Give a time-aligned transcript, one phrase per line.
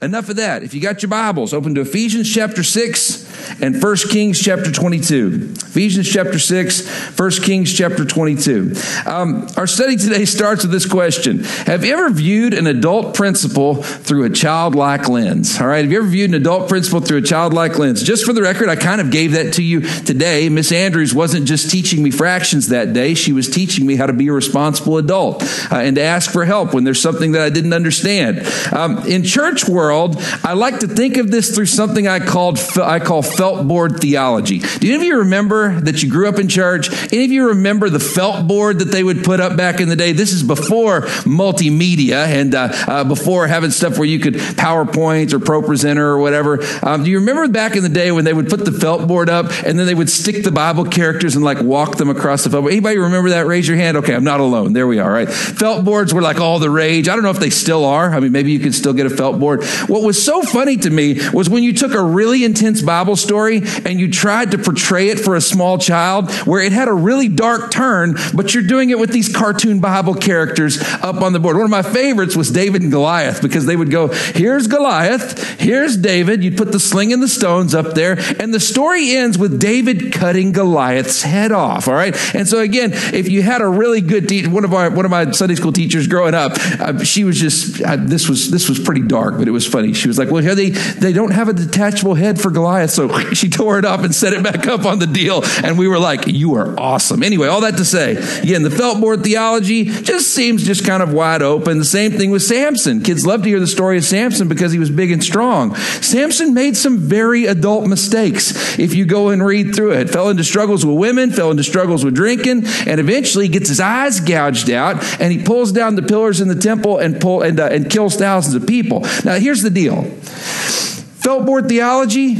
[0.00, 0.62] Enough of that.
[0.62, 5.54] If you got your Bibles, open to Ephesians chapter 6 and 1 Kings chapter 22.
[5.56, 8.74] Ephesians chapter 6, 1 Kings chapter 22.
[9.06, 13.82] Um, our study today starts with this question Have you ever viewed an adult principle
[13.82, 15.60] through a childlike lens?
[15.60, 18.00] All right, have you ever viewed an adult principle through a childlike lens?
[18.00, 20.48] Just for the record, I kind of gave that to you today.
[20.48, 24.12] Miss Andrews wasn't just teaching me fractions that day, she was teaching me how to
[24.12, 25.42] be a responsible adult
[25.72, 28.46] uh, and to ask for help when there's something that I didn't understand.
[28.72, 32.58] Um, in church world, world, I like to think of this through something I called
[32.78, 34.58] I call felt board theology.
[34.58, 36.90] Do any of you remember that you grew up in church?
[37.10, 39.96] Any of you remember the felt board that they would put up back in the
[39.96, 40.12] day?
[40.12, 45.38] This is before multimedia and uh, uh, before having stuff where you could PowerPoint or
[45.38, 46.62] ProPresenter or whatever.
[46.82, 49.30] Um, do you remember back in the day when they would put the felt board
[49.30, 52.50] up and then they would stick the Bible characters and like walk them across the
[52.50, 52.72] felt board?
[52.72, 53.46] Anybody remember that?
[53.46, 53.96] Raise your hand.
[53.96, 54.74] Okay, I'm not alone.
[54.74, 55.10] There we are.
[55.10, 57.08] Right, felt boards were like all the rage.
[57.08, 58.10] I don't know if they still are.
[58.10, 59.62] I mean, maybe you can still get a felt board.
[59.86, 63.62] What was so funny to me was when you took a really intense Bible story
[63.84, 67.28] and you tried to portray it for a small child where it had a really
[67.28, 71.56] dark turn, but you're doing it with these cartoon Bible characters up on the board.
[71.56, 75.96] One of my favorites was David and Goliath because they would go, here's Goliath, here's
[75.96, 76.42] David.
[76.42, 80.12] You'd put the sling and the stones up there, and the story ends with David
[80.12, 81.88] cutting Goliath's head off.
[81.88, 82.16] All right.
[82.34, 85.10] And so again, if you had a really good teacher, one of our one of
[85.10, 88.78] my Sunday school teachers growing up, uh, she was just uh, this was this was
[88.78, 89.92] pretty dark, but it was funny.
[89.92, 92.90] She was like, well, they, they don't have a detachable head for Goliath.
[92.90, 95.42] So she tore it up and set it back up on the deal.
[95.62, 97.22] And we were like, you are awesome.
[97.22, 101.12] Anyway, all that to say, again, the felt board theology just seems just kind of
[101.12, 101.78] wide open.
[101.78, 103.02] The same thing with Samson.
[103.02, 105.74] Kids love to hear the story of Samson because he was big and strong.
[105.74, 110.10] Samson made some very adult mistakes if you go and read through it.
[110.10, 114.20] Fell into struggles with women, fell into struggles with drinking, and eventually gets his eyes
[114.20, 117.66] gouged out and he pulls down the pillars in the temple and pull and, uh,
[117.66, 119.00] and kills thousands of people.
[119.24, 120.04] Now, here's the deal.
[121.20, 122.36] Feltboard theology,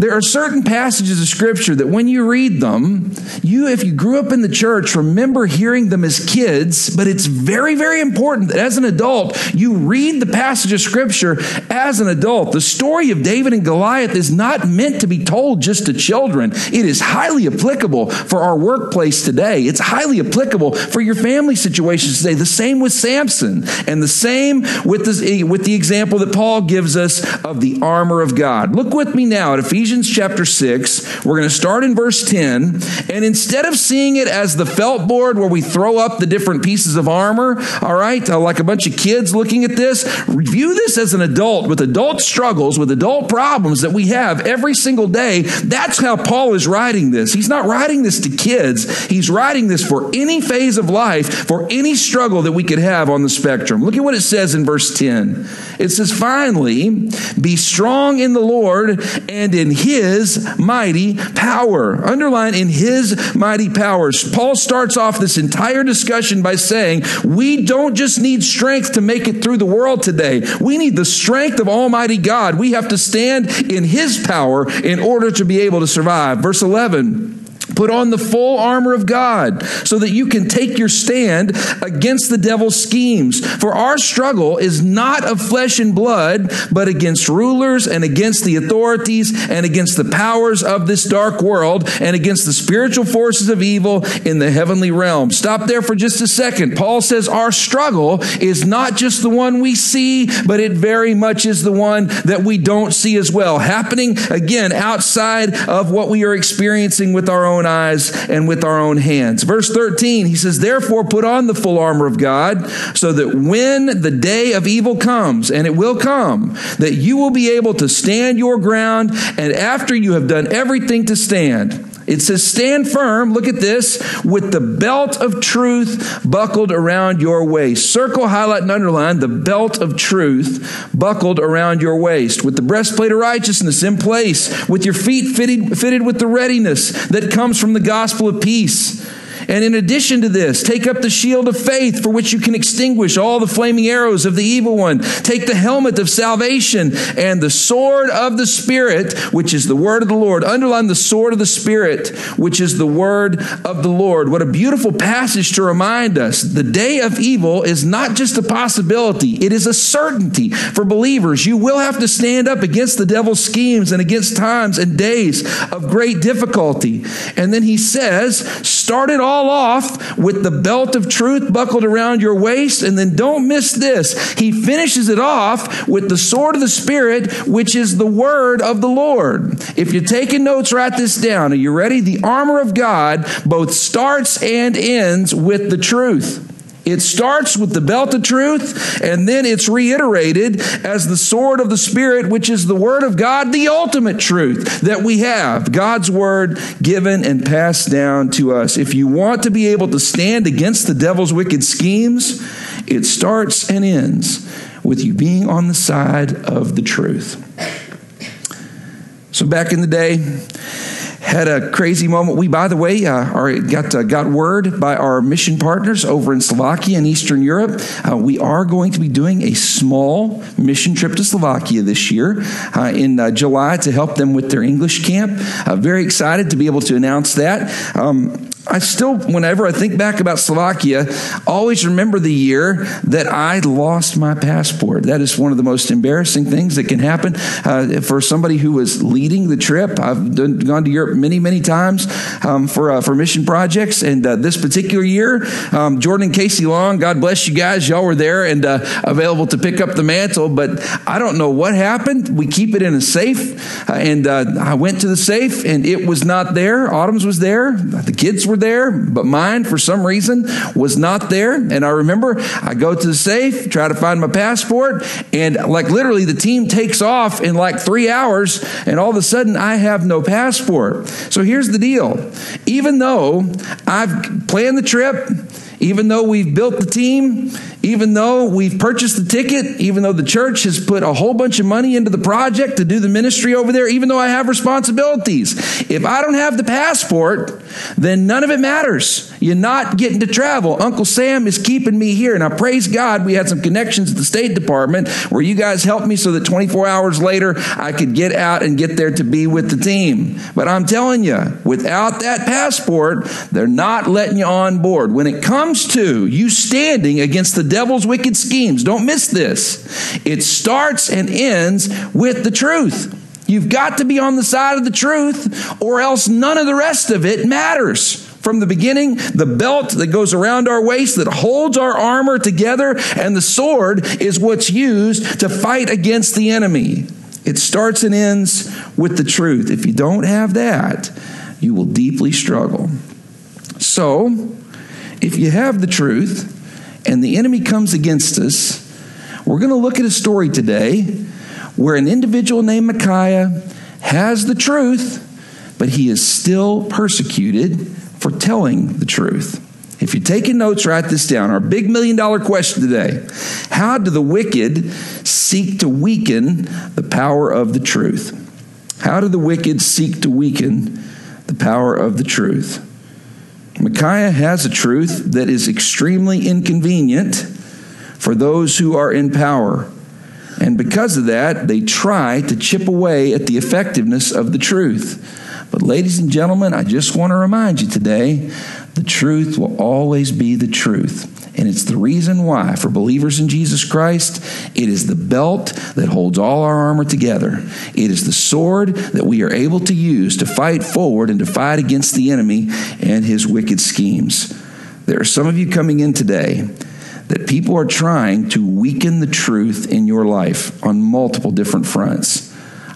[0.00, 3.12] there are certain passages of scripture that when you read them,
[3.42, 7.26] you, if you grew up in the church, remember hearing them as kids, but it's
[7.26, 11.36] very, very important that as an adult, you read the passage of scripture
[11.68, 12.52] as an adult.
[12.52, 16.52] The story of David and Goliath is not meant to be told just to children.
[16.54, 19.64] It is highly applicable for our workplace today.
[19.64, 22.32] It's highly applicable for your family situations today.
[22.32, 27.44] The same with Samson and the same with, with the example that Paul gives us
[27.44, 28.74] of the armor of God.
[28.74, 31.24] Look with me now at Ephesians Ephesians chapter 6.
[31.24, 32.80] We're going to start in verse 10.
[33.10, 36.62] And instead of seeing it as the felt board where we throw up the different
[36.62, 40.76] pieces of armor, all right, uh, like a bunch of kids looking at this, view
[40.76, 45.08] this as an adult with adult struggles, with adult problems that we have every single
[45.08, 45.42] day.
[45.42, 47.32] That's how Paul is writing this.
[47.32, 51.66] He's not writing this to kids, he's writing this for any phase of life, for
[51.68, 53.82] any struggle that we could have on the spectrum.
[53.82, 55.48] Look at what it says in verse 10.
[55.80, 62.04] It says, Finally, be strong in the Lord and in his mighty power.
[62.04, 64.30] Underline in his mighty powers.
[64.32, 69.28] Paul starts off this entire discussion by saying, we don't just need strength to make
[69.28, 70.42] it through the world today.
[70.60, 72.58] We need the strength of Almighty God.
[72.58, 76.38] We have to stand in his power in order to be able to survive.
[76.38, 77.39] Verse 11.
[77.74, 82.30] Put on the full armor of God so that you can take your stand against
[82.30, 83.44] the devil's schemes.
[83.56, 88.56] For our struggle is not of flesh and blood, but against rulers and against the
[88.56, 93.62] authorities and against the powers of this dark world and against the spiritual forces of
[93.62, 95.30] evil in the heavenly realm.
[95.30, 96.76] Stop there for just a second.
[96.76, 101.46] Paul says our struggle is not just the one we see, but it very much
[101.46, 103.58] is the one that we don't see as well.
[103.58, 108.64] Happening again outside of what we are experiencing with our own own eyes and with
[108.64, 109.42] our own hands.
[109.42, 114.00] Verse 13, he says, Therefore, put on the full armor of God, so that when
[114.00, 117.88] the day of evil comes, and it will come, that you will be able to
[117.88, 123.32] stand your ground, and after you have done everything to stand, it says, Stand firm,
[123.32, 127.92] look at this, with the belt of truth buckled around your waist.
[127.92, 133.12] Circle, highlight, and underline the belt of truth buckled around your waist, with the breastplate
[133.12, 137.74] of righteousness in place, with your feet fitted, fitted with the readiness that comes from
[137.74, 139.08] the gospel of peace.
[139.50, 142.54] And in addition to this, take up the shield of faith for which you can
[142.54, 145.00] extinguish all the flaming arrows of the evil one.
[145.00, 150.02] Take the helmet of salvation and the sword of the Spirit, which is the word
[150.02, 150.44] of the Lord.
[150.44, 152.08] Underline the sword of the Spirit,
[152.38, 154.28] which is the word of the Lord.
[154.28, 156.42] What a beautiful passage to remind us.
[156.42, 161.44] The day of evil is not just a possibility, it is a certainty for believers.
[161.44, 165.42] You will have to stand up against the devil's schemes and against times and days
[165.72, 167.02] of great difficulty.
[167.36, 172.20] And then he says, start it all off with the belt of truth buckled around
[172.20, 172.82] your waist.
[172.82, 174.32] And then don't miss this.
[174.32, 178.80] He finishes it off with the sword of the Spirit, which is the word of
[178.80, 179.62] the Lord.
[179.76, 181.52] If you're taking notes, write this down.
[181.52, 182.00] Are you ready?
[182.00, 186.49] The armor of God both starts and ends with the truth.
[186.90, 191.70] It starts with the belt of truth, and then it's reiterated as the sword of
[191.70, 195.72] the Spirit, which is the Word of God, the ultimate truth that we have.
[195.72, 198.76] God's Word given and passed down to us.
[198.76, 202.40] If you want to be able to stand against the devil's wicked schemes,
[202.86, 204.46] it starts and ends
[204.82, 207.46] with you being on the side of the truth.
[209.32, 210.16] So, back in the day,
[211.30, 212.36] had a crazy moment.
[212.36, 216.32] We, by the way, uh, are, got uh, got word by our mission partners over
[216.32, 217.80] in Slovakia and Eastern Europe.
[218.04, 222.42] Uh, we are going to be doing a small mission trip to Slovakia this year
[222.74, 225.38] uh, in uh, July to help them with their English camp.
[225.66, 227.70] Uh, very excited to be able to announce that.
[227.96, 231.06] Um, I still, whenever I think back about Slovakia,
[231.46, 235.04] always remember the year that I lost my passport.
[235.04, 238.72] That is one of the most embarrassing things that can happen uh, for somebody who
[238.72, 239.98] was leading the trip.
[239.98, 242.06] I've done, gone to Europe many, many times
[242.44, 246.66] um, for uh, for mission projects, and uh, this particular year, um, Jordan and Casey
[246.66, 250.02] Long, God bless you guys, y'all were there and uh, available to pick up the
[250.02, 250.48] mantle.
[250.50, 252.36] But I don't know what happened.
[252.36, 255.86] We keep it in a safe, uh, and uh, I went to the safe, and
[255.86, 256.92] it was not there.
[256.92, 257.72] Autumn's was there.
[257.72, 260.44] The kids were there, but mine, for some reason,
[260.74, 261.54] was not there.
[261.54, 265.88] And I remember I go to the safe, try to find my passport, and like
[265.88, 269.76] literally the team takes off in like three hours, and all of a sudden I
[269.76, 271.08] have no passport.
[271.08, 272.32] So here's the deal
[272.66, 273.50] even though
[273.86, 275.28] I've planned the trip,
[275.80, 277.50] even though we've built the team,
[277.82, 281.58] even though we've purchased the ticket, even though the church has put a whole bunch
[281.58, 284.48] of money into the project to do the ministry over there, even though I have
[284.48, 287.62] responsibilities, if I don't have the passport,
[287.96, 289.29] then none of it matters.
[289.40, 290.80] You're not getting to travel.
[290.80, 292.34] Uncle Sam is keeping me here.
[292.34, 295.82] And I praise God we had some connections at the State Department where you guys
[295.82, 299.24] helped me so that 24 hours later I could get out and get there to
[299.24, 300.38] be with the team.
[300.54, 305.12] But I'm telling you, without that passport, they're not letting you on board.
[305.12, 308.84] When it comes to you standing against the devil's wicked schemes.
[308.84, 310.16] Don't miss this.
[310.26, 313.16] It starts and ends with the truth.
[313.48, 316.74] You've got to be on the side of the truth, or else none of the
[316.74, 318.29] rest of it matters.
[318.40, 322.96] From the beginning, the belt that goes around our waist that holds our armor together,
[323.16, 327.06] and the sword is what's used to fight against the enemy.
[327.44, 329.70] It starts and ends with the truth.
[329.70, 331.10] If you don't have that,
[331.60, 332.88] you will deeply struggle.
[333.78, 334.56] So,
[335.20, 336.56] if you have the truth,
[337.06, 338.86] and the enemy comes against us,
[339.44, 341.02] we're going to look at a story today
[341.76, 343.62] where an individual named Micaiah
[344.00, 345.26] has the truth,
[345.78, 349.66] but he is still persecuted for telling the truth.
[350.02, 351.50] If you're taking notes, write this down.
[351.50, 353.26] Our big million dollar question today
[353.70, 354.92] How do the wicked
[355.26, 358.36] seek to weaken the power of the truth?
[359.00, 361.02] How do the wicked seek to weaken
[361.46, 362.86] the power of the truth?
[363.80, 367.36] Micaiah has a truth that is extremely inconvenient
[368.18, 369.90] for those who are in power.
[370.60, 375.26] And because of that, they try to chip away at the effectiveness of the truth.
[375.70, 378.50] But, ladies and gentlemen, I just want to remind you today
[378.94, 381.36] the truth will always be the truth.
[381.58, 384.42] And it's the reason why, for believers in Jesus Christ,
[384.74, 387.58] it is the belt that holds all our armor together.
[387.94, 391.46] It is the sword that we are able to use to fight forward and to
[391.46, 392.68] fight against the enemy
[393.00, 394.54] and his wicked schemes.
[395.06, 396.62] There are some of you coming in today
[397.28, 402.49] that people are trying to weaken the truth in your life on multiple different fronts.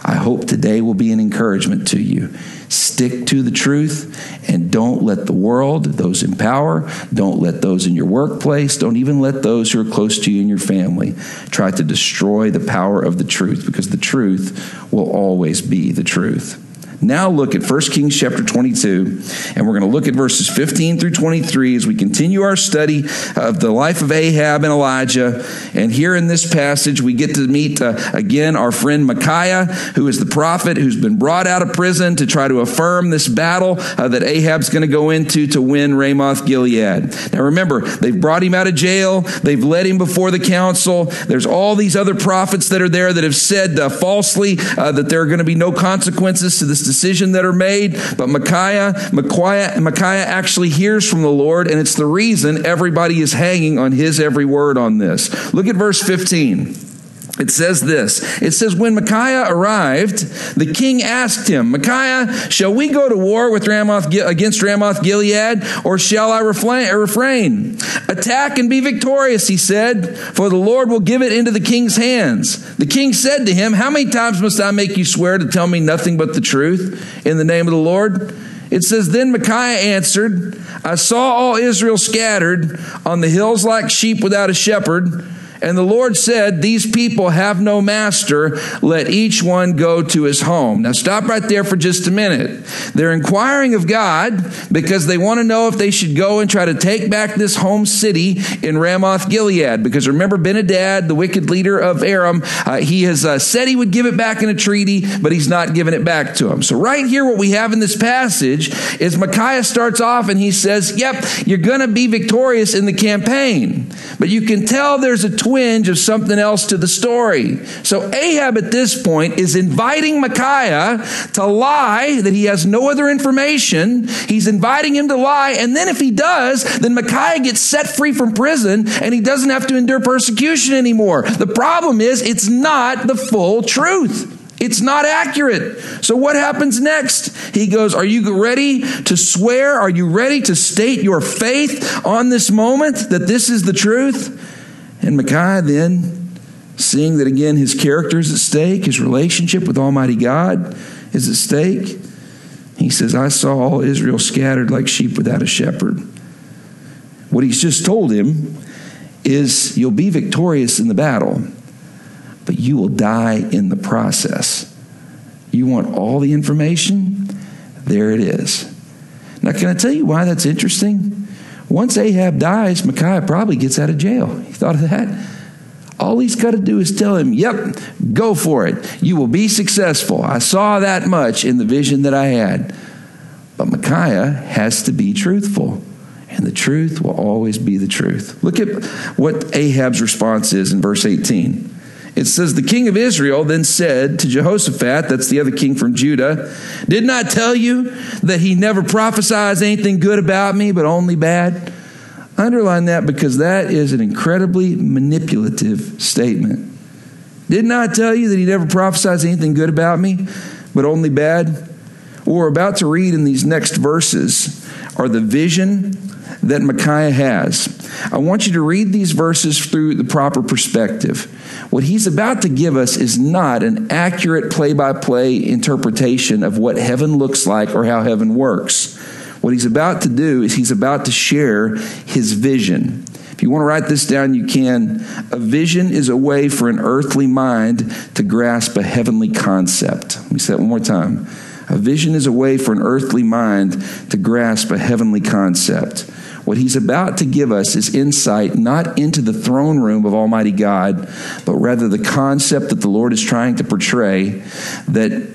[0.04, 2.34] I hope today will be an encouragement to you.
[2.68, 7.86] Stick to the truth and don't let the world, those in power, don't let those
[7.86, 11.14] in your workplace, don't even let those who are close to you in your family
[11.50, 16.04] try to destroy the power of the truth because the truth will always be the
[16.04, 16.63] truth.
[17.00, 19.22] Now look at 1 Kings chapter 22,
[19.56, 23.00] and we're going to look at verses 15 through 23 as we continue our study
[23.36, 25.44] of the life of Ahab and Elijah.
[25.74, 30.08] And here in this passage, we get to meet uh, again our friend Micaiah, who
[30.08, 33.76] is the prophet who's been brought out of prison to try to affirm this battle
[33.78, 37.14] uh, that Ahab's going to go into to win Ramoth Gilead.
[37.32, 41.04] Now remember, they've brought him out of jail, they've led him before the council.
[41.04, 45.08] There's all these other prophets that are there that have said uh, falsely uh, that
[45.08, 47.98] there are going to be no consequences to this decision that are made.
[48.16, 53.32] But Micaiah, Micaiah, Micaiah actually hears from the Lord, and it's the reason everybody is
[53.32, 55.52] hanging on his every word on this.
[55.52, 56.93] Look at verse 15.
[57.36, 58.40] It says this.
[58.40, 60.18] It says, When Micaiah arrived,
[60.56, 65.64] the king asked him, Micaiah, shall we go to war with Ramoth, against Ramoth Gilead,
[65.84, 67.78] or shall I refrain?
[68.08, 71.96] Attack and be victorious, he said, for the Lord will give it into the king's
[71.96, 72.76] hands.
[72.76, 75.66] The king said to him, How many times must I make you swear to tell
[75.66, 78.32] me nothing but the truth in the name of the Lord?
[78.70, 84.22] It says, Then Micaiah answered, I saw all Israel scattered on the hills like sheep
[84.22, 85.24] without a shepherd.
[85.62, 88.58] And the Lord said, These people have no master.
[88.82, 90.82] Let each one go to his home.
[90.82, 92.64] Now, stop right there for just a minute.
[92.94, 96.64] They're inquiring of God because they want to know if they should go and try
[96.64, 99.82] to take back this home city in Ramoth Gilead.
[99.82, 103.90] Because remember, Benhadad, the wicked leader of Aram, uh, he has uh, said he would
[103.90, 106.62] give it back in a treaty, but he's not giving it back to him.
[106.62, 108.70] So, right here, what we have in this passage
[109.00, 112.92] is Micaiah starts off and he says, Yep, you're going to be victorious in the
[112.92, 113.90] campaign.
[114.18, 117.64] But you can tell there's a twist twinge of something else to the story.
[117.84, 123.08] So Ahab at this point is inviting Micaiah to lie that he has no other
[123.08, 124.08] information.
[124.08, 125.52] He's inviting him to lie.
[125.52, 129.50] And then if he does, then Micaiah gets set free from prison and he doesn't
[129.50, 131.22] have to endure persecution anymore.
[131.22, 134.32] The problem is it's not the full truth.
[134.60, 135.78] It's not accurate.
[136.04, 137.54] So, what happens next?
[137.54, 139.80] He goes, Are you ready to swear?
[139.80, 144.52] Are you ready to state your faith on this moment that this is the truth?
[145.04, 146.30] And Micaiah then,
[146.76, 150.74] seeing that again his character is at stake, his relationship with Almighty God
[151.12, 151.98] is at stake,
[152.78, 155.98] he says, I saw all Israel scattered like sheep without a shepherd.
[157.30, 158.56] What he's just told him
[159.24, 161.42] is you'll be victorious in the battle,
[162.46, 164.74] but you will die in the process.
[165.50, 167.28] You want all the information?
[167.84, 168.72] There it is.
[169.42, 171.13] Now, can I tell you why that's interesting?
[171.74, 174.28] Once Ahab dies, Micaiah probably gets out of jail.
[174.28, 175.28] You thought of that?
[175.98, 177.78] All he's got to do is tell him, Yep,
[178.12, 179.02] go for it.
[179.02, 180.22] You will be successful.
[180.22, 182.72] I saw that much in the vision that I had.
[183.56, 185.82] But Micaiah has to be truthful,
[186.30, 188.40] and the truth will always be the truth.
[188.44, 188.84] Look at
[189.18, 191.73] what Ahab's response is in verse 18.
[192.16, 195.94] It says, The king of Israel then said to Jehoshaphat, that's the other king from
[195.94, 196.54] Judah,
[196.88, 197.90] Did not I tell you
[198.22, 201.72] that he never prophesies anything good about me, but only bad?
[202.36, 206.72] Underline that because that is an incredibly manipulative statement.
[207.48, 210.26] Did not I tell you that he never prophesies anything good about me,
[210.74, 211.68] but only bad?
[212.24, 214.66] What we're about to read in these next verses
[214.96, 215.92] are the vision
[216.42, 217.68] that Micaiah has.
[218.10, 221.30] I want you to read these verses through the proper perspective.
[221.70, 226.58] What he's about to give us is not an accurate play by play interpretation of
[226.58, 228.96] what heaven looks like or how heaven works.
[229.40, 233.04] What he's about to do is he's about to share his vision.
[233.32, 235.04] If you want to write this down, you can.
[235.32, 240.18] A vision is a way for an earthly mind to grasp a heavenly concept.
[240.22, 241.26] Let me say that one more time.
[241.68, 246.10] A vision is a way for an earthly mind to grasp a heavenly concept.
[246.44, 250.52] What he's about to give us is insight not into the throne room of Almighty
[250.52, 251.08] God,
[251.44, 254.42] but rather the concept that the Lord is trying to portray
[254.88, 255.34] that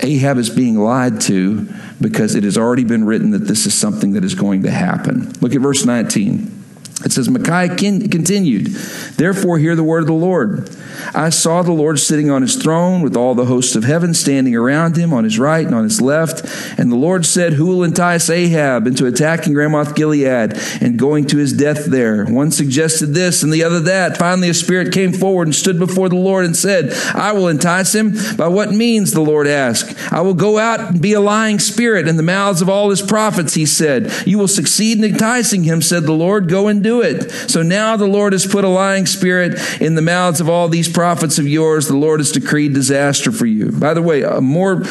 [0.00, 1.68] Ahab is being lied to
[2.00, 5.32] because it has already been written that this is something that is going to happen.
[5.40, 6.57] Look at verse 19.
[7.04, 10.68] It says, Micaiah continued, Therefore, hear the word of the Lord.
[11.14, 14.56] I saw the Lord sitting on his throne with all the hosts of heaven standing
[14.56, 16.44] around him on his right and on his left.
[16.76, 21.36] And the Lord said, Who will entice Ahab into attacking Ramoth Gilead and going to
[21.36, 22.24] his death there?
[22.24, 24.16] One suggested this and the other that.
[24.16, 27.94] Finally, a spirit came forward and stood before the Lord and said, I will entice
[27.94, 28.14] him.
[28.36, 29.12] By what means?
[29.12, 30.12] The Lord asked.
[30.12, 33.02] I will go out and be a lying spirit in the mouths of all his
[33.02, 34.12] prophets, he said.
[34.26, 36.48] You will succeed in enticing him, said the Lord.
[36.48, 37.30] Go and do it.
[37.50, 40.88] So now the Lord has put a lying spirit in the mouths of all these
[40.88, 41.88] prophets of yours.
[41.88, 43.70] The Lord has decreed disaster for you.
[43.70, 44.82] By the way, a more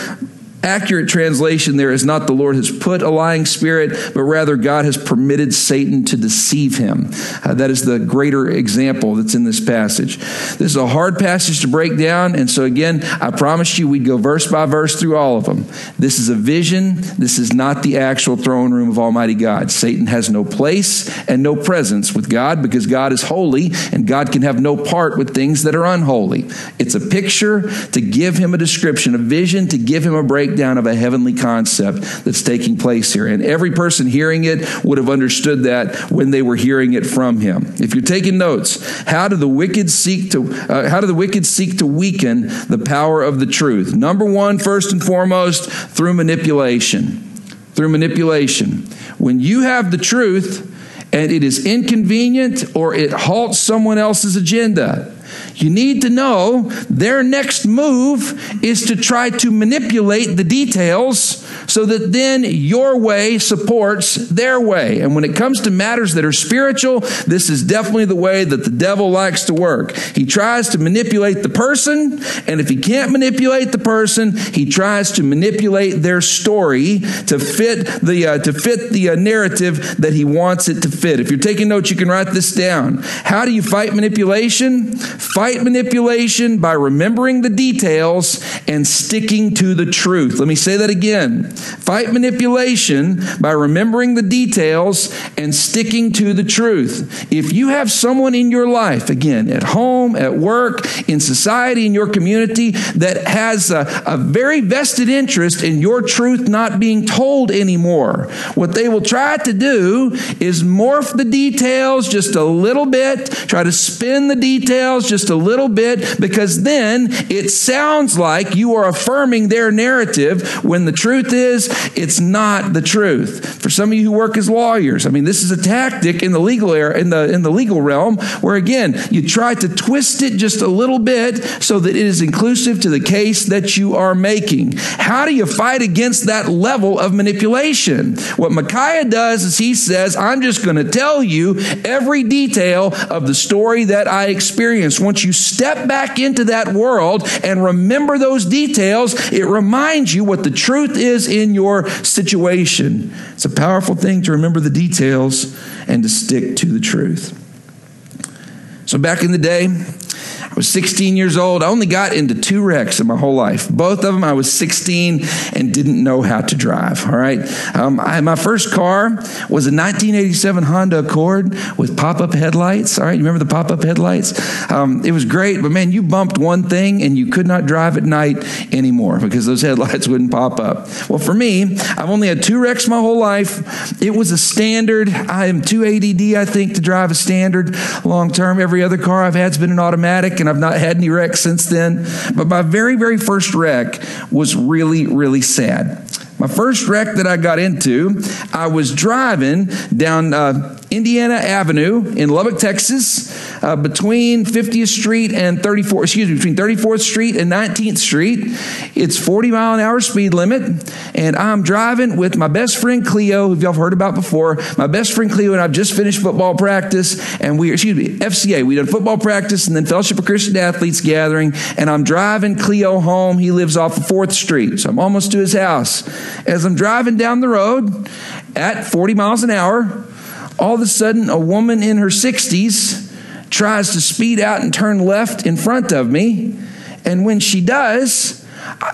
[0.67, 4.85] accurate translation there is not the Lord has put a lying spirit, but rather God
[4.85, 7.09] has permitted Satan to deceive him.
[7.43, 10.17] Uh, that is the greater example that's in this passage.
[10.17, 14.05] This is a hard passage to break down, and so again, I promised you we'd
[14.05, 15.65] go verse by verse through all of them.
[15.97, 16.95] This is a vision.
[17.17, 19.71] This is not the actual throne room of Almighty God.
[19.71, 24.33] Satan has no place and no presence with God because God is holy, and God
[24.33, 26.41] can have no part with things that are unholy.
[26.77, 30.56] It's a picture to give him a description, a vision to give him a break
[30.57, 33.27] breakdown of a heavenly concept that's taking place here.
[33.27, 37.39] And every person hearing it would have understood that when they were hearing it from
[37.39, 37.75] him.
[37.75, 41.45] If you're taking notes, how do the wicked seek to uh, how do the wicked
[41.45, 43.93] seek to weaken the power of the truth?
[43.93, 47.05] Number 1, first and foremost, through manipulation.
[47.75, 48.87] Through manipulation.
[49.19, 50.73] When you have the truth,
[51.13, 55.13] and it is inconvenient or it halts someone else's agenda.
[55.57, 61.85] You need to know their next move is to try to manipulate the details so
[61.85, 65.01] that then your way supports their way.
[65.01, 68.63] And when it comes to matters that are spiritual, this is definitely the way that
[68.63, 69.95] the devil likes to work.
[69.95, 75.11] He tries to manipulate the person, and if he can't manipulate the person, he tries
[75.13, 80.23] to manipulate their story to fit the uh, to fit the uh, narrative that he
[80.23, 81.19] wants it to fit.
[81.19, 82.99] If you're taking notes, you can write this down.
[83.01, 84.93] How do you fight manipulation?
[84.95, 90.39] Fight manipulation by remembering the details and sticking to the truth.
[90.39, 91.49] Let me say that again.
[91.51, 97.31] Fight manipulation by remembering the details and sticking to the truth.
[97.31, 101.93] If you have someone in your life, again, at home, at work, in society, in
[101.93, 107.51] your community, that has a, a very vested interest in your truth not being told
[107.51, 113.31] anymore, what they will try to do is morph the details just a little bit,
[113.31, 118.75] try to spin the details just a little bit, because then it sounds like you
[118.75, 123.61] are affirming their narrative when the truth is it's not the truth.
[123.61, 126.31] For some of you who work as lawyers, I mean, this is a tactic in
[126.31, 130.21] the legal era, in the in the legal realm, where again you try to twist
[130.21, 133.95] it just a little bit so that it is inclusive to the case that you
[133.95, 134.73] are making.
[134.77, 138.17] How do you fight against that level of manipulation?
[138.35, 143.27] What Micaiah does is he says, I'm just going to tell you every detail of
[143.27, 144.99] the story that I experienced.
[144.99, 150.43] Once you step back into that world and remember those details, it reminds you what
[150.43, 153.13] the truth is in your situation.
[153.33, 155.57] It's a powerful thing to remember the details
[155.87, 157.43] and to stick to the truth.
[158.85, 159.67] So, back in the day,
[160.57, 161.61] was 16 years old.
[161.61, 163.69] I only got into two wrecks in my whole life.
[163.69, 165.21] Both of them, I was 16
[165.53, 167.05] and didn't know how to drive.
[167.05, 167.39] All right.
[167.75, 169.09] Um, I, my first car
[169.49, 172.97] was a 1987 Honda Accord with pop up headlights.
[172.97, 173.11] All right.
[173.11, 174.71] You remember the pop up headlights?
[174.71, 177.95] Um, it was great, but man, you bumped one thing and you could not drive
[177.95, 178.37] at night
[178.73, 180.87] anymore because those headlights wouldn't pop up.
[181.07, 184.01] Well, for me, I've only had two wrecks my whole life.
[184.01, 185.09] It was a standard.
[185.09, 188.59] I am too ADD, I think, to drive a standard long term.
[188.59, 191.39] Every other car I've had has been an automatic and I've not had any wrecks
[191.39, 192.05] since then.
[192.35, 194.01] But my very, very first wreck
[194.31, 196.03] was really, really sad.
[196.39, 198.21] My first wreck that I got into,
[198.53, 205.59] I was driving down uh, Indiana Avenue in Lubbock, Texas, uh, between 50th Street and
[205.59, 208.39] 34th, excuse me, between 34th Street and 19th Street.
[208.95, 213.49] It's 40 mile an hour speed limit, and I'm driving with my best friend Cleo,
[213.49, 214.59] who y'all heard about before.
[214.77, 218.63] My best friend Cleo and I've just finished football practice, and we, excuse me, FCA.
[218.63, 223.01] We did football practice and then Fellowship of Christian Athletes gathering, and I'm driving Cleo
[223.01, 223.39] home.
[223.39, 226.07] He lives off of 4th Street, so I'm almost to his house.
[226.47, 228.09] As I'm driving down the road
[228.55, 230.06] at 40 miles an hour,
[230.59, 233.13] all of a sudden, a woman in her 60s
[233.49, 236.57] tries to speed out and turn left in front of me.
[237.05, 238.45] And when she does,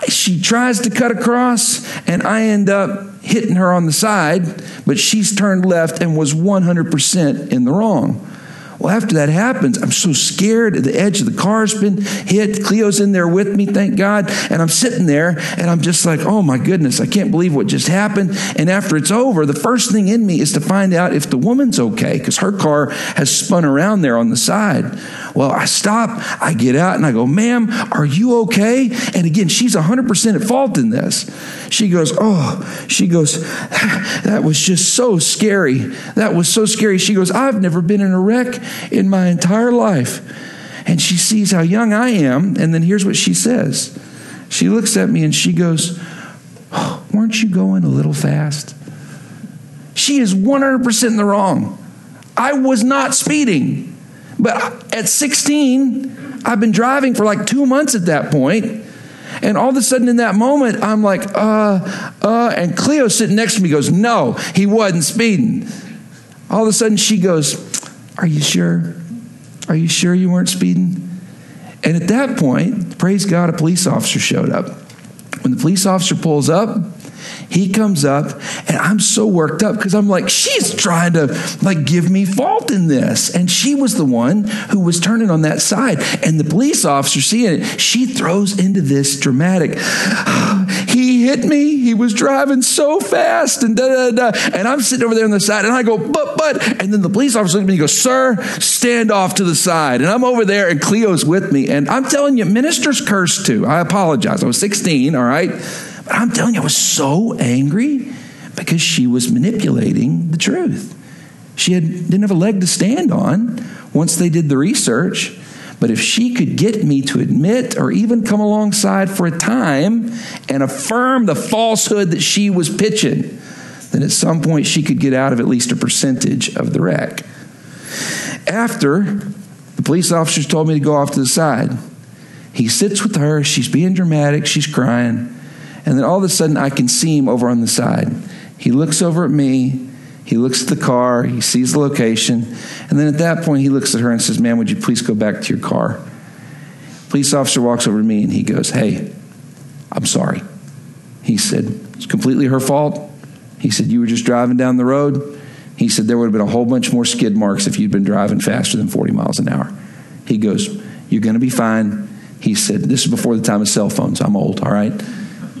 [0.08, 4.98] she tries to cut across, and I end up hitting her on the side, but
[4.98, 8.30] she's turned left and was 100% in the wrong.
[8.78, 10.74] Well, after that happens, I'm so scared.
[10.84, 12.64] The edge of the car's been hit.
[12.64, 14.30] Cleo's in there with me, thank God.
[14.50, 17.66] And I'm sitting there and I'm just like, oh my goodness, I can't believe what
[17.66, 18.36] just happened.
[18.56, 21.38] And after it's over, the first thing in me is to find out if the
[21.38, 24.84] woman's okay because her car has spun around there on the side.
[25.34, 26.10] Well, I stop,
[26.40, 28.90] I get out, and I go, ma'am, are you okay?
[29.14, 31.28] And again, she's 100% at fault in this.
[31.70, 33.42] She goes, oh, she goes,
[34.22, 35.78] that was just so scary.
[36.14, 36.98] That was so scary.
[36.98, 40.20] She goes, I've never been in a wreck in my entire life.
[40.86, 43.98] And she sees how young I am, and then here's what she says.
[44.48, 45.98] She looks at me and she goes,
[46.72, 48.76] oh, Weren't you going a little fast?
[49.94, 51.78] She is 100% in the wrong.
[52.36, 53.96] I was not speeding.
[54.38, 58.84] But at 16, I've been driving for like two months at that point,
[59.42, 63.36] And all of a sudden, in that moment, I'm like, uh, uh, and Cleo sitting
[63.36, 65.66] next to me goes, No, he wasn't speeding.
[66.50, 67.73] All of a sudden, she goes,
[68.18, 68.94] Are you sure?
[69.68, 71.10] Are you sure you weren't speeding?
[71.82, 74.68] And at that point, praise God, a police officer showed up.
[75.42, 76.78] When the police officer pulls up,
[77.50, 81.26] he comes up, and I'm so worked up because I'm like, she's trying to
[81.62, 83.34] like give me fault in this.
[83.34, 85.98] And she was the one who was turning on that side.
[86.24, 89.72] And the police officer seeing it, she throws into this dramatic,
[91.24, 91.78] hit me.
[91.78, 94.38] He was driving so fast and da da da.
[94.54, 96.80] And I'm sitting over there on the side and I go, but, but.
[96.80, 99.54] And then the police officer looks at me and goes, sir, stand off to the
[99.54, 100.00] side.
[100.00, 101.68] And I'm over there and Cleo's with me.
[101.68, 103.66] And I'm telling you, ministers cursed too.
[103.66, 104.42] I apologize.
[104.42, 105.50] I was 16, all right?
[105.50, 108.12] But I'm telling you, I was so angry
[108.56, 110.92] because she was manipulating the truth.
[111.56, 115.38] She had, didn't have a leg to stand on once they did the research.
[115.84, 120.10] But if she could get me to admit or even come alongside for a time
[120.48, 123.38] and affirm the falsehood that she was pitching,
[123.90, 126.80] then at some point she could get out of at least a percentage of the
[126.80, 127.20] wreck.
[128.48, 131.76] After the police officers told me to go off to the side,
[132.54, 133.44] he sits with her.
[133.44, 134.46] She's being dramatic.
[134.46, 135.38] She's crying.
[135.84, 138.10] And then all of a sudden, I can see him over on the side.
[138.56, 139.86] He looks over at me.
[140.24, 141.22] He looks at the car.
[141.24, 142.56] He sees the location.
[142.88, 145.02] And then at that point, he looks at her and says, Ma'am, would you please
[145.02, 146.00] go back to your car?
[147.10, 149.12] Police officer walks over to me and he goes, Hey,
[149.92, 150.42] I'm sorry.
[151.22, 153.10] He said, It's completely her fault.
[153.60, 155.40] He said, You were just driving down the road.
[155.76, 158.04] He said, There would have been a whole bunch more skid marks if you'd been
[158.04, 159.72] driving faster than 40 miles an hour.
[160.26, 162.08] He goes, You're going to be fine.
[162.40, 164.20] He said, This is before the time of cell phones.
[164.20, 164.98] I'm old, all right?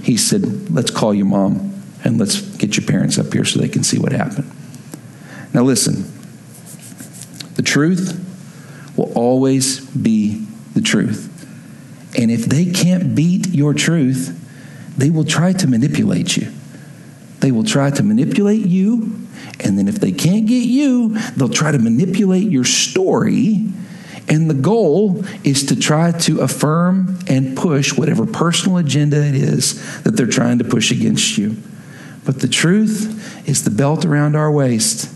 [0.02, 1.73] He said, Let's call your mom
[2.04, 4.50] and let's get your parents up here so they can see what happened.
[5.52, 6.10] Now, listen
[7.56, 8.20] the truth
[8.96, 11.30] will always be the truth.
[12.18, 14.40] And if they can't beat your truth,
[14.96, 16.52] they will try to manipulate you.
[17.40, 19.20] They will try to manipulate you.
[19.60, 23.66] And then if they can't get you, they'll try to manipulate your story
[24.28, 30.02] and the goal is to try to affirm and push whatever personal agenda it is
[30.02, 31.56] that they're trying to push against you.
[32.24, 35.10] But the truth is the belt around our waist.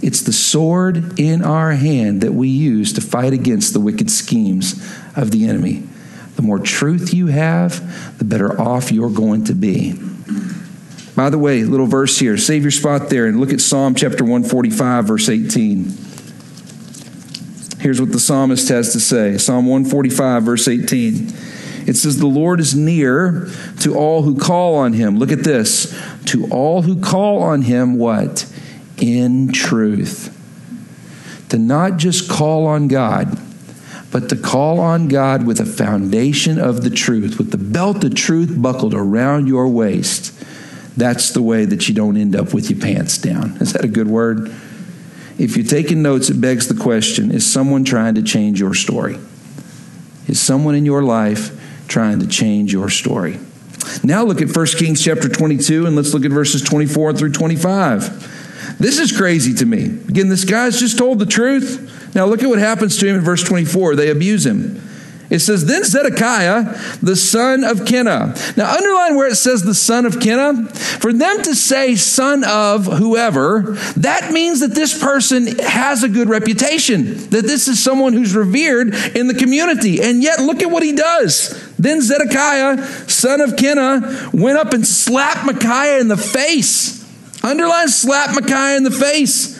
[0.00, 4.74] It's the sword in our hand that we use to fight against the wicked schemes
[5.16, 5.84] of the enemy.
[6.36, 9.94] The more truth you have, the better off you're going to be.
[11.16, 12.36] By the way, little verse here.
[12.38, 15.92] Save your spot there and look at Psalm chapter 145, verse 18.
[17.80, 21.32] Here's what the psalmist has to say Psalm 145, verse 18.
[21.88, 23.48] It says, The Lord is near
[23.80, 25.18] to all who call on him.
[25.18, 25.98] Look at this.
[26.26, 28.46] To all who call on him, what?
[28.98, 30.34] In truth.
[31.48, 33.38] To not just call on God,
[34.10, 38.14] but to call on God with a foundation of the truth, with the belt of
[38.14, 40.34] truth buckled around your waist.
[40.94, 43.56] That's the way that you don't end up with your pants down.
[43.60, 44.54] Is that a good word?
[45.38, 49.18] If you're taking notes, it begs the question is someone trying to change your story?
[50.26, 51.57] Is someone in your life
[51.88, 53.38] trying to change your story?
[54.04, 58.78] Now look at 1 Kings chapter 22 and let's look at verses 24 through 25.
[58.78, 59.84] This is crazy to me.
[59.84, 62.14] Again, this guy's just told the truth.
[62.14, 63.96] Now look at what happens to him in verse 24.
[63.96, 64.82] They abuse him.
[65.30, 68.56] It says, Then Zedekiah, the son of Kenah.
[68.56, 70.74] Now, underline where it says the son of Kenah.
[71.00, 76.30] For them to say son of whoever, that means that this person has a good
[76.30, 80.00] reputation, that this is someone who's revered in the community.
[80.00, 81.67] And yet, look at what he does.
[81.78, 86.98] Then Zedekiah, son of Kenah, went up and slapped Micaiah in the face.
[87.42, 89.57] Underline slap Micaiah in the face.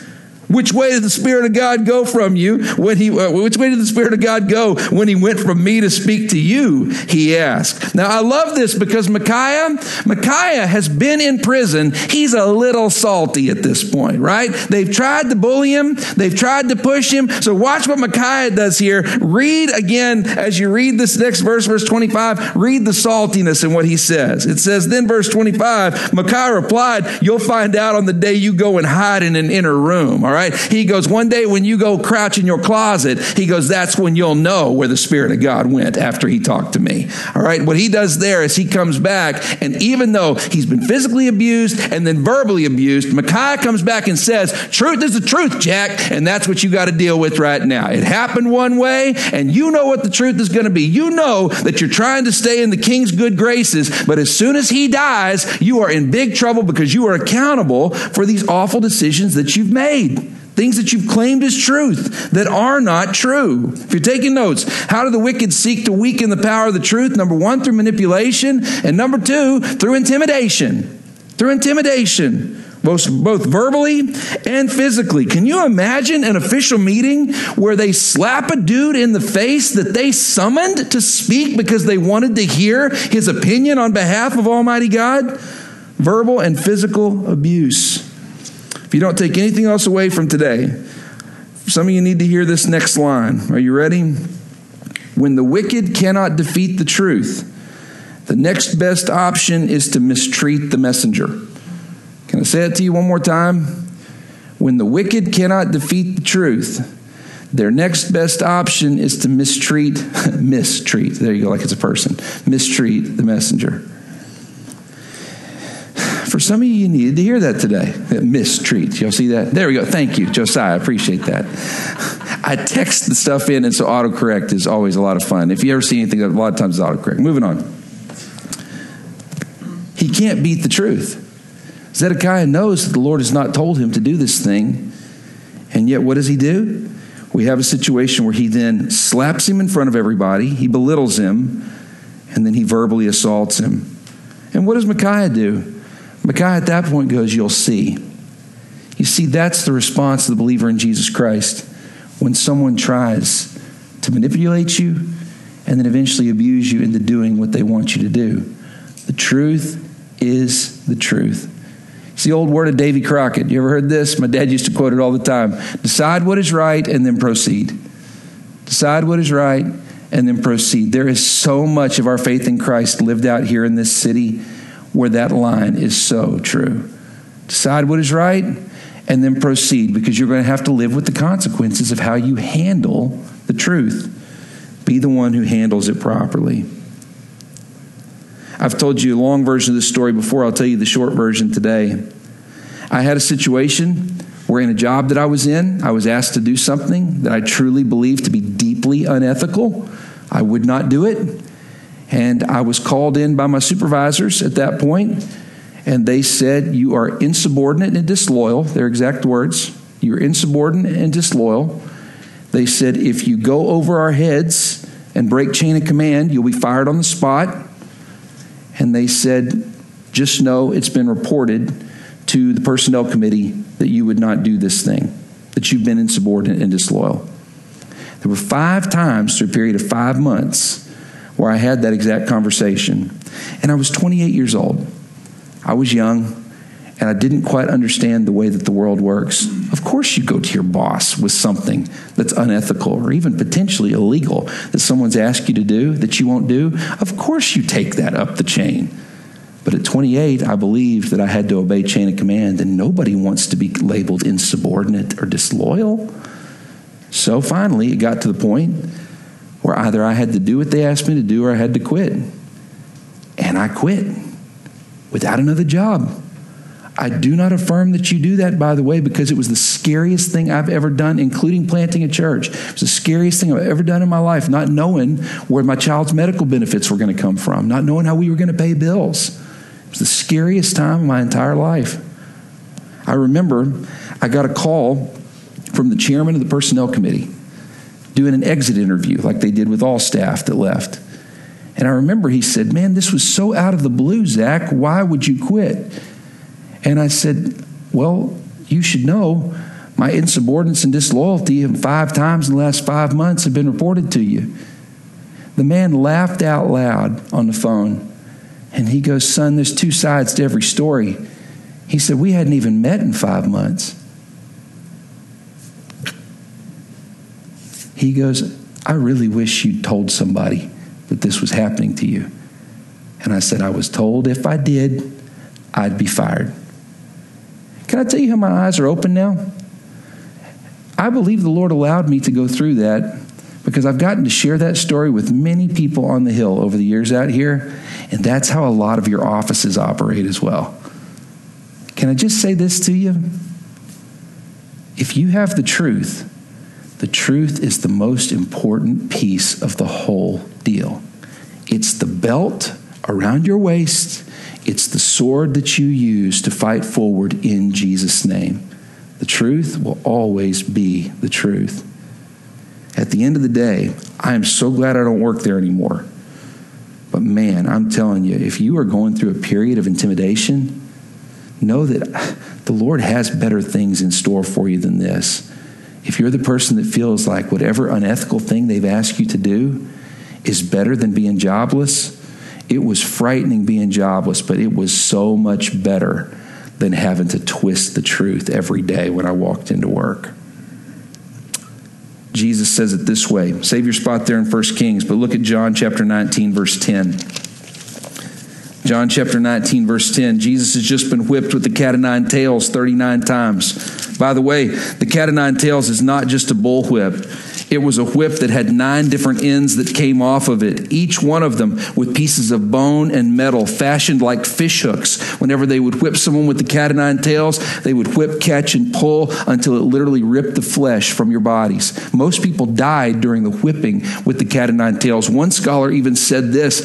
[0.49, 3.69] Which way did the Spirit of God go from you when he, uh, which way
[3.69, 6.85] did the Spirit of God go when he went from me to speak to you?
[6.85, 7.93] He asked.
[7.93, 11.91] Now I love this because Micaiah, Micaiah has been in prison.
[11.93, 14.51] He's a little salty at this point, right?
[14.51, 15.95] They've tried to bully him.
[16.17, 17.29] They've tried to push him.
[17.29, 19.03] So watch what Micaiah does here.
[19.19, 23.85] Read again as you read this next verse, verse 25, read the saltiness in what
[23.85, 24.47] he says.
[24.47, 28.79] It says, then verse 25, Micaiah replied, you'll find out on the day you go
[28.79, 30.23] and hide in an inner room.
[30.23, 30.55] All right right?
[30.55, 34.15] He goes, one day when you go crouch in your closet, he goes, that's when
[34.15, 37.09] you'll know where the Spirit of God went after he talked to me.
[37.35, 37.61] All right?
[37.61, 41.79] What he does there is he comes back, and even though he's been physically abused
[41.91, 46.25] and then verbally abused, Micaiah comes back and says, truth is the truth, Jack, and
[46.25, 47.89] that's what you got to deal with right now.
[47.89, 50.83] It happened one way, and you know what the truth is going to be.
[50.83, 54.55] You know that you're trying to stay in the king's good graces, but as soon
[54.55, 58.79] as he dies, you are in big trouble because you are accountable for these awful
[58.79, 60.28] decisions that you've made.
[60.59, 63.71] Things that you've claimed as truth that are not true.
[63.75, 66.81] If you're taking notes, how do the wicked seek to weaken the power of the
[66.81, 67.15] truth?
[67.15, 68.65] Number one, through manipulation.
[68.83, 71.01] And number two, through intimidation.
[71.37, 72.61] Through intimidation.
[72.83, 74.01] Both, both verbally
[74.45, 75.25] and physically.
[75.25, 79.93] Can you imagine an official meeting where they slap a dude in the face that
[79.93, 84.89] they summoned to speak because they wanted to hear his opinion on behalf of Almighty
[84.89, 85.37] God?
[85.99, 88.08] Verbal and physical abuse.
[88.89, 90.69] If you don't take anything else away from today,
[91.67, 93.39] some of you need to hear this next line.
[93.51, 94.01] Are you ready?
[95.13, 97.45] When the wicked cannot defeat the truth,
[98.25, 101.27] the next best option is to mistreat the messenger.
[102.29, 103.65] Can I say it to you one more time?
[104.57, 106.95] When the wicked cannot defeat the truth,
[107.53, 112.15] their next best option is to mistreat, mistreat, there you go, like it's a person,
[112.49, 113.83] mistreat the messenger.
[116.29, 117.93] For some of you, you needed to hear that today.
[118.21, 119.01] Mistreat.
[119.01, 119.51] You'll see that?
[119.51, 119.83] There we go.
[119.83, 120.73] Thank you, Josiah.
[120.73, 121.45] I appreciate that.
[122.43, 125.49] I text the stuff in, and so autocorrect is always a lot of fun.
[125.49, 127.19] If you ever see anything, a lot of times it's autocorrect.
[127.19, 127.57] Moving on.
[129.95, 131.25] He can't beat the truth.
[131.95, 134.91] Zedekiah knows that the Lord has not told him to do this thing,
[135.73, 136.89] and yet what does he do?
[137.33, 141.17] We have a situation where he then slaps him in front of everybody, he belittles
[141.19, 141.69] him,
[142.31, 143.97] and then he verbally assaults him.
[144.53, 145.78] And what does Micaiah do?
[146.23, 147.97] Micaiah at that point goes, You'll see.
[148.97, 151.65] You see, that's the response of the believer in Jesus Christ
[152.19, 153.57] when someone tries
[154.01, 154.95] to manipulate you
[155.65, 158.39] and then eventually abuse you into doing what they want you to do.
[159.05, 161.55] The truth is the truth.
[162.13, 163.49] It's the old word of Davy Crockett.
[163.49, 164.19] You ever heard this?
[164.19, 165.51] My dad used to quote it all the time.
[165.81, 167.71] Decide what is right and then proceed.
[168.65, 169.65] Decide what is right
[170.11, 170.91] and then proceed.
[170.91, 174.41] There is so much of our faith in Christ lived out here in this city
[174.99, 176.89] where that line is so true.
[177.47, 181.05] Decide what is right and then proceed because you're going to have to live with
[181.05, 183.07] the consequences of how you handle
[183.47, 184.13] the truth.
[184.83, 186.65] Be the one who handles it properly.
[188.59, 190.43] I've told you a long version of this story before.
[190.43, 192.03] I'll tell you the short version today.
[192.91, 193.95] I had a situation
[194.47, 197.31] where, in a job that I was in, I was asked to do something that
[197.31, 199.87] I truly believed to be deeply unethical.
[200.29, 201.48] I would not do it.
[202.11, 205.25] And I was called in by my supervisors at that point,
[205.85, 208.63] and they said, You are insubordinate and disloyal.
[208.63, 209.75] Their exact words.
[210.01, 211.81] You're insubordinate and disloyal.
[212.51, 216.51] They said, If you go over our heads and break chain of command, you'll be
[216.51, 217.55] fired on the spot.
[218.79, 219.71] And they said,
[220.11, 221.85] Just know it's been reported
[222.27, 225.15] to the personnel committee that you would not do this thing,
[225.51, 227.27] that you've been insubordinate and disloyal.
[228.21, 230.88] There were five times through a period of five months
[231.39, 233.17] where I had that exact conversation.
[233.63, 234.85] And I was 28 years old.
[235.63, 236.51] I was young,
[236.99, 239.45] and I didn't quite understand the way that the world works.
[239.71, 244.41] Of course, you go to your boss with something that's unethical or even potentially illegal
[244.71, 246.77] that someone's asked you to do that you won't do.
[246.99, 248.89] Of course, you take that up the chain.
[249.63, 253.15] But at 28, I believed that I had to obey chain of command, and nobody
[253.15, 256.13] wants to be labeled insubordinate or disloyal.
[257.11, 258.75] So finally, it got to the point
[259.61, 261.73] where either I had to do what they asked me to do or I had
[261.73, 262.13] to quit.
[263.37, 264.05] And I quit
[265.11, 266.23] without another job.
[266.97, 269.55] I do not affirm that you do that, by the way, because it was the
[269.55, 272.49] scariest thing I've ever done, including planting a church.
[272.49, 275.17] It was the scariest thing I've ever done in my life, not knowing
[275.47, 278.35] where my child's medical benefits were going to come from, not knowing how we were
[278.35, 279.29] going to pay bills.
[279.29, 282.05] It was the scariest time of my entire life.
[283.07, 283.73] I remember
[284.21, 285.07] I got a call
[285.73, 287.29] from the chairman of the personnel committee
[288.13, 290.99] doing an exit interview like they did with all staff that left.
[291.75, 294.69] And I remember he said, Man, this was so out of the blue, Zach.
[294.71, 296.01] Why would you quit?
[296.83, 299.55] And I said, Well, you should know
[299.97, 304.21] my insubordinance and disloyalty five times in the last five months have been reported to
[304.21, 304.53] you.
[305.55, 308.09] The man laughed out loud on the phone
[308.71, 311.17] and he goes, Son, there's two sides to every story.
[311.87, 313.95] He said, We hadn't even met in five months.
[317.99, 320.71] He goes, I really wish you'd told somebody
[321.09, 322.31] that this was happening to you.
[323.19, 325.21] And I said, I was told if I did,
[325.73, 326.53] I'd be fired.
[327.87, 329.51] Can I tell you how my eyes are open now?
[330.97, 333.19] I believe the Lord allowed me to go through that
[333.65, 336.85] because I've gotten to share that story with many people on the hill over the
[336.85, 337.77] years out here,
[338.11, 340.81] and that's how a lot of your offices operate as well.
[341.97, 343.15] Can I just say this to you?
[344.95, 346.33] If you have the truth,
[346.99, 351.01] the truth is the most important piece of the whole deal.
[351.67, 352.73] It's the belt
[353.07, 354.29] around your waist,
[354.65, 358.69] it's the sword that you use to fight forward in Jesus' name.
[359.19, 361.85] The truth will always be the truth.
[362.97, 366.05] At the end of the day, I am so glad I don't work there anymore.
[367.11, 370.87] But man, I'm telling you, if you are going through a period of intimidation,
[371.61, 375.49] know that the Lord has better things in store for you than this
[376.03, 379.87] if you're the person that feels like whatever unethical thing they've asked you to do
[380.43, 382.15] is better than being jobless,
[382.69, 386.35] it was frightening being jobless, but it was so much better
[386.77, 390.31] than having to twist the truth every day when I walked into work.
[392.31, 393.61] Jesus says it this way.
[393.63, 397.17] Save your spot there in 1 Kings, but look at John chapter 19, verse 10.
[398.89, 400.39] John chapter 19, verse 10.
[400.39, 404.17] Jesus has just been whipped with the cat of nine tails 39 times.
[404.17, 407.13] By the way, the cat of nine tails is not just a bull whip.
[407.69, 411.21] It was a whip that had nine different ends that came off of it, each
[411.21, 415.39] one of them with pieces of bone and metal fashioned like fish hooks.
[415.39, 418.73] Whenever they would whip someone with the cat o' nine tails, they would whip, catch,
[418.73, 422.11] and pull until it literally ripped the flesh from your bodies.
[422.11, 425.29] Most people died during the whipping with the cat o' nine tails.
[425.29, 426.81] One scholar even said this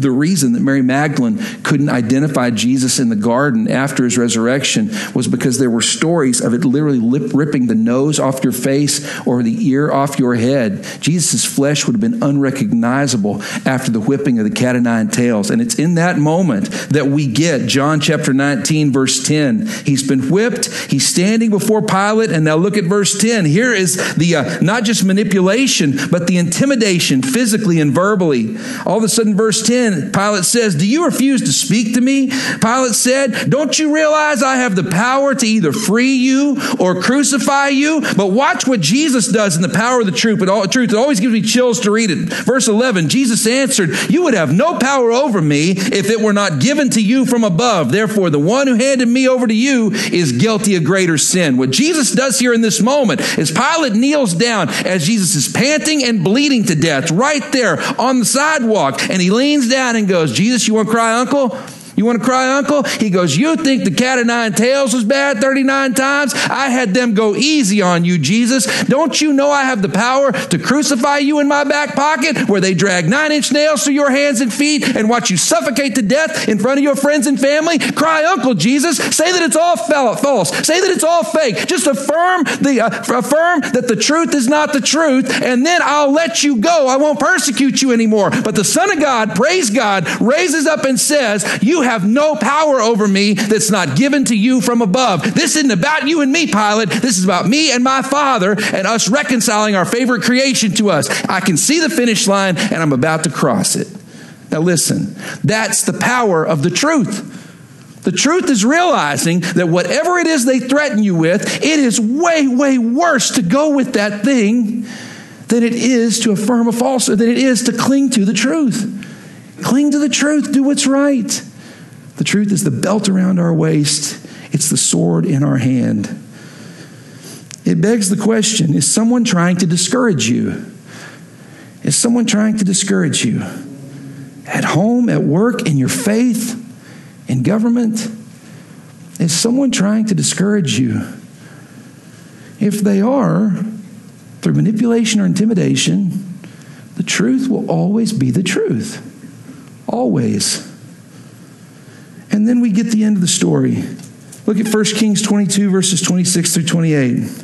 [0.00, 5.28] the reason that Mary Magdalene couldn't identify Jesus in the garden after his resurrection was
[5.28, 9.42] because there were stories of it literally lip ripping the nose off your face or
[9.42, 10.86] the ear off your head.
[11.00, 15.50] Jesus' flesh would have been unrecognizable after the whipping of the cat o' nine tails.
[15.50, 19.66] And it's in that moment that we get John chapter 19, verse 10.
[19.84, 23.44] He's been whipped, he's standing before Pilate, and now look at verse 10.
[23.44, 28.56] Here is the uh, not just manipulation, but the intimidation physically and verbally.
[28.84, 32.28] All of a sudden, verse 10 Pilate says, Do you refuse to speak to me?
[32.60, 37.68] Pilate said, Don't you realize I have the power to either free you or crucify
[37.68, 38.00] you?
[38.16, 40.42] But watch what Jesus does in the power of the truth.
[40.42, 40.90] It, all, truth.
[40.92, 42.18] it always gives me chills to read it.
[42.44, 46.60] Verse 11 Jesus answered, You would have no power over me if it were not
[46.60, 47.92] given to you from above.
[47.92, 51.56] Therefore, the one who handed me over to you is guilty of greater sin.
[51.56, 56.04] What Jesus does here in this moment is Pilate kneels down as Jesus is panting
[56.04, 60.08] and bleeding to death right there on the sidewalk, and he leans down down and
[60.08, 61.50] goes, Jesus, you want to cry uncle?
[61.96, 62.82] You want to cry, uncle?
[62.82, 66.34] He goes, You think the cat of nine tails was bad 39 times?
[66.34, 68.66] I had them go easy on you, Jesus.
[68.84, 72.60] Don't you know I have the power to crucify you in my back pocket where
[72.60, 76.02] they drag nine inch nails through your hands and feet and watch you suffocate to
[76.02, 77.78] death in front of your friends and family?
[77.78, 78.98] Cry, uncle, Jesus.
[78.98, 80.50] Say that it's all false.
[80.66, 81.66] Say that it's all fake.
[81.66, 86.12] Just affirm the uh, affirm that the truth is not the truth, and then I'll
[86.12, 86.88] let you go.
[86.88, 88.30] I won't persecute you anymore.
[88.30, 92.80] But the Son of God, praise God, raises up and says, You have no power
[92.80, 95.34] over me that's not given to you from above.
[95.34, 96.90] This isn't about you and me, Pilate.
[96.90, 101.08] This is about me and my Father and us reconciling our favorite creation to us.
[101.24, 103.88] I can see the finish line and I'm about to cross it.
[104.50, 107.32] Now, listen, that's the power of the truth.
[108.02, 112.46] The truth is realizing that whatever it is they threaten you with, it is way,
[112.46, 114.86] way worse to go with that thing
[115.48, 118.92] than it is to affirm a falsehood, than it is to cling to the truth.
[119.62, 121.42] Cling to the truth, do what's right.
[122.16, 126.22] The truth is the belt around our waist, it's the sword in our hand.
[127.64, 130.72] It begs the question is someone trying to discourage you?
[131.82, 133.42] Is someone trying to discourage you?
[134.46, 136.62] At home, at work, in your faith,
[137.28, 138.08] in government?
[139.18, 141.00] Is someone trying to discourage you?
[142.60, 143.50] If they are,
[144.40, 146.40] through manipulation or intimidation,
[146.94, 149.02] the truth will always be the truth.
[149.86, 150.75] Always.
[152.46, 153.82] And then we get the end of the story.
[154.46, 157.42] Look at 1 Kings 22, verses 26 through 28.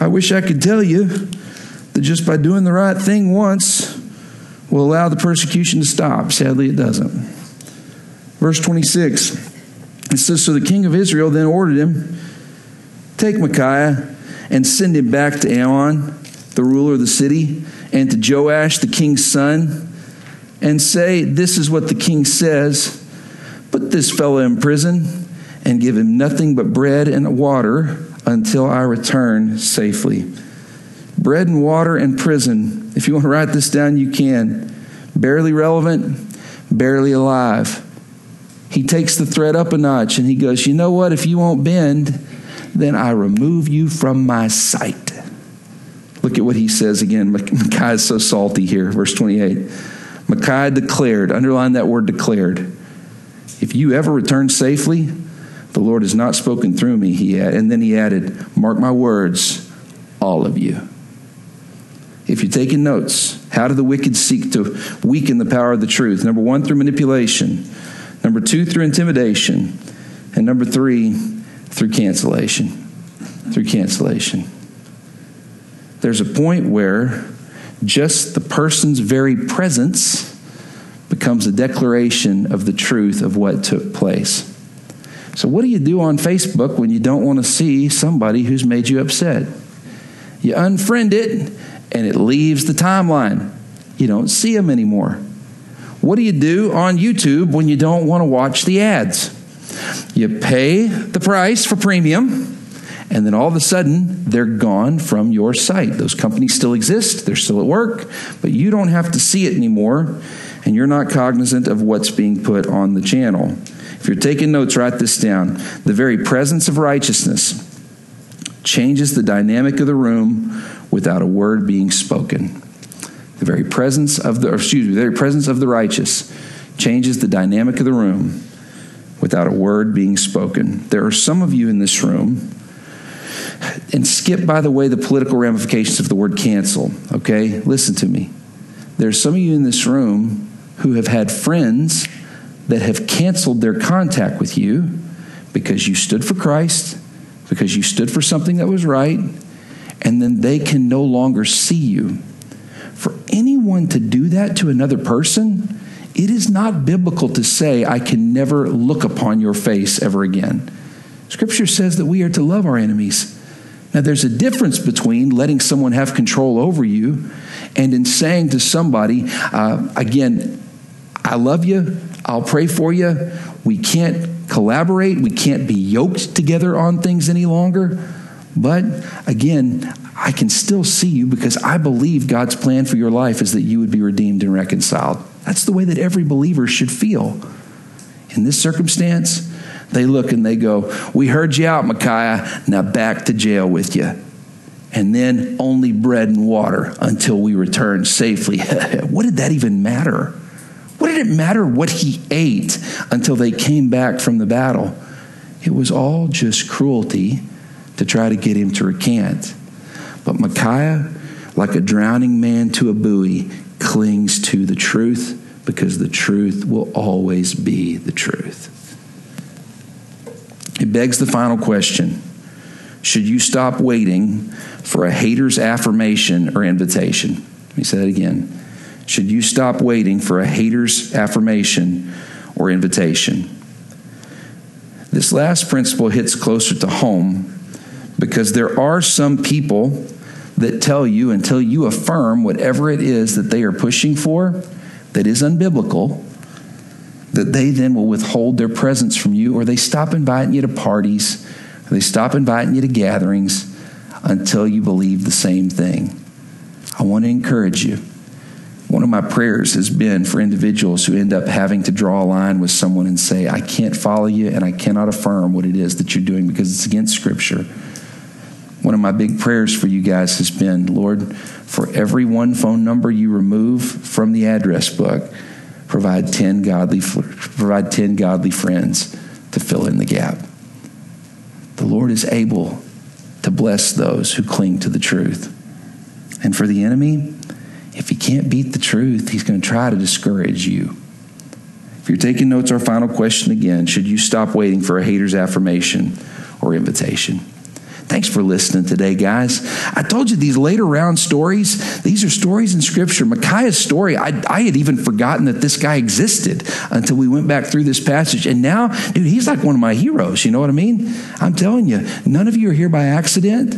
[0.00, 3.96] I wish I could tell you that just by doing the right thing once
[4.68, 6.32] will allow the persecution to stop.
[6.32, 7.12] Sadly, it doesn't.
[8.40, 12.18] Verse 26, it says So the king of Israel then ordered him,
[13.16, 14.12] Take Micaiah
[14.50, 16.18] and send him back to Amon,
[16.56, 19.88] the ruler of the city, and to Joash, the king's son
[20.60, 23.04] and say, This is what the king says
[23.70, 25.28] put this fellow in prison
[25.64, 30.32] and give him nothing but bread and water until I return safely.
[31.18, 32.92] Bread and water and prison.
[32.96, 34.74] If you want to write this down, you can.
[35.16, 36.38] Barely relevant,
[36.70, 37.84] barely alive.
[38.70, 41.12] He takes the threat up a notch and he goes, You know what?
[41.12, 42.06] If you won't bend,
[42.74, 45.12] then I remove you from my sight.
[46.22, 47.32] Look at what he says again.
[47.32, 49.70] Micaiah is so salty here, verse 28.
[50.28, 52.76] Micaiah declared, underline that word declared,
[53.60, 55.08] if you ever return safely,
[55.72, 57.54] the Lord has not spoken through me, he added.
[57.54, 59.70] And then he added, mark my words,
[60.20, 60.88] all of you.
[62.26, 65.86] If you're taking notes, how do the wicked seek to weaken the power of the
[65.86, 66.24] truth?
[66.24, 67.64] Number one, through manipulation.
[68.22, 69.78] Number two, through intimidation.
[70.36, 72.68] And number three, through cancellation.
[73.52, 74.44] Through cancellation.
[76.00, 77.24] There's a point where
[77.84, 80.34] just the person's very presence
[81.08, 84.54] becomes a declaration of the truth of what took place.
[85.34, 88.64] So, what do you do on Facebook when you don't want to see somebody who's
[88.64, 89.42] made you upset?
[90.40, 91.52] You unfriend it
[91.92, 93.54] and it leaves the timeline.
[93.96, 95.12] You don't see them anymore.
[96.00, 99.34] What do you do on YouTube when you don't want to watch the ads?
[100.14, 102.57] You pay the price for premium
[103.10, 105.92] and then all of a sudden they're gone from your site.
[105.92, 108.08] Those companies still exist, they're still at work,
[108.42, 110.20] but you don't have to see it anymore,
[110.64, 113.56] and you're not cognizant of what's being put on the channel.
[114.00, 115.54] If you're taking notes, write this down.
[115.84, 117.64] The very presence of righteousness
[118.62, 122.62] changes the dynamic of the room without a word being spoken.
[123.38, 126.32] The very presence of the, excuse me, the very presence of the righteous
[126.76, 128.44] changes the dynamic of the room
[129.20, 130.86] without a word being spoken.
[130.88, 132.54] There are some of you in this room,
[133.92, 137.60] and skip, by the way, the political ramifications of the word cancel, okay?
[137.60, 138.30] Listen to me.
[138.98, 142.06] There's some of you in this room who have had friends
[142.68, 144.98] that have canceled their contact with you
[145.52, 146.98] because you stood for Christ,
[147.48, 149.18] because you stood for something that was right,
[150.02, 152.16] and then they can no longer see you.
[152.94, 155.80] For anyone to do that to another person,
[156.14, 160.70] it is not biblical to say, I can never look upon your face ever again.
[161.28, 163.34] Scripture says that we are to love our enemies.
[163.94, 167.30] Now, there's a difference between letting someone have control over you
[167.74, 170.62] and in saying to somebody, uh, again,
[171.24, 173.32] I love you, I'll pray for you.
[173.64, 178.12] We can't collaborate, we can't be yoked together on things any longer.
[178.56, 178.84] But
[179.26, 183.52] again, I can still see you because I believe God's plan for your life is
[183.52, 185.18] that you would be redeemed and reconciled.
[185.44, 187.40] That's the way that every believer should feel.
[188.30, 189.48] In this circumstance,
[189.90, 192.62] they look and they go, We heard you out, Micaiah.
[192.66, 194.22] Now back to jail with you.
[194.92, 198.58] And then only bread and water until we return safely.
[199.10, 200.32] what did that even matter?
[200.98, 202.78] What did it matter what he ate
[203.10, 204.96] until they came back from the battle?
[205.62, 207.40] It was all just cruelty
[207.96, 209.54] to try to get him to recant.
[210.24, 211.12] But Micaiah,
[211.56, 216.90] like a drowning man to a buoy, clings to the truth because the truth will
[216.92, 218.74] always be the truth.
[220.88, 222.22] It begs the final question
[223.02, 227.44] Should you stop waiting for a hater's affirmation or invitation?
[227.68, 228.58] Let me say that again.
[229.04, 232.14] Should you stop waiting for a hater's affirmation
[232.56, 233.54] or invitation?
[235.12, 237.54] This last principle hits closer to home
[238.18, 240.06] because there are some people
[240.56, 244.62] that tell you until you affirm whatever it is that they are pushing for
[245.12, 246.24] that is unbiblical,
[247.32, 250.68] that they then will withhold their presence from you, or they stop inviting you to
[250.68, 251.46] parties,
[251.86, 253.76] or they stop inviting you to gatherings
[254.24, 256.18] until you believe the same thing.
[256.98, 257.98] I want to encourage you.
[258.88, 262.24] One of my prayers has been for individuals who end up having to draw a
[262.24, 265.76] line with someone and say, I can't follow you and I cannot affirm what it
[265.76, 267.64] is that you're doing because it's against Scripture.
[268.82, 272.82] One of my big prayers for you guys has been, Lord, for every one phone
[272.82, 275.30] number you remove from the address book,
[275.98, 279.10] provide 10 godly, provide 10 godly friends
[279.50, 280.38] to fill in the gap.
[281.74, 282.80] The Lord is able
[283.42, 285.52] to bless those who cling to the truth.
[286.44, 287.34] And for the enemy,
[287.94, 290.96] if he can't beat the truth, he's going to try to discourage you.
[292.00, 295.34] If you're taking notes, our final question again should you stop waiting for a hater's
[295.34, 296.16] affirmation
[296.62, 297.40] or invitation?
[298.08, 299.60] Thanks for listening today, guys.
[299.94, 303.26] I told you these later round stories, these are stories in Scripture.
[303.26, 307.66] Micaiah's story, I, I had even forgotten that this guy existed until we went back
[307.66, 308.46] through this passage.
[308.46, 310.44] And now, dude, he's like one of my heroes.
[310.44, 311.14] You know what I mean?
[311.38, 313.74] I'm telling you, none of you are here by accident.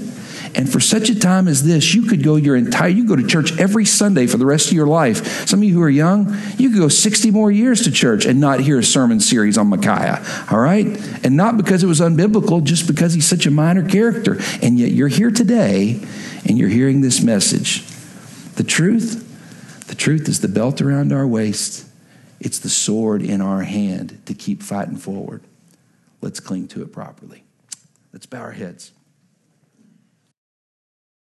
[0.55, 3.27] And for such a time as this, you could go your entire, you go to
[3.27, 5.47] church every Sunday for the rest of your life.
[5.47, 8.41] Some of you who are young, you could go 60 more years to church and
[8.41, 10.25] not hear a sermon series on Micaiah.
[10.51, 10.87] All right?
[11.25, 14.39] And not because it was unbiblical, just because he's such a minor character.
[14.61, 16.01] And yet you're here today
[16.47, 17.87] and you're hearing this message.
[18.57, 21.87] The truth, the truth is the belt around our waist.
[22.41, 25.43] It's the sword in our hand to keep fighting forward.
[26.21, 27.45] Let's cling to it properly.
[28.13, 28.93] Let's bow our heads.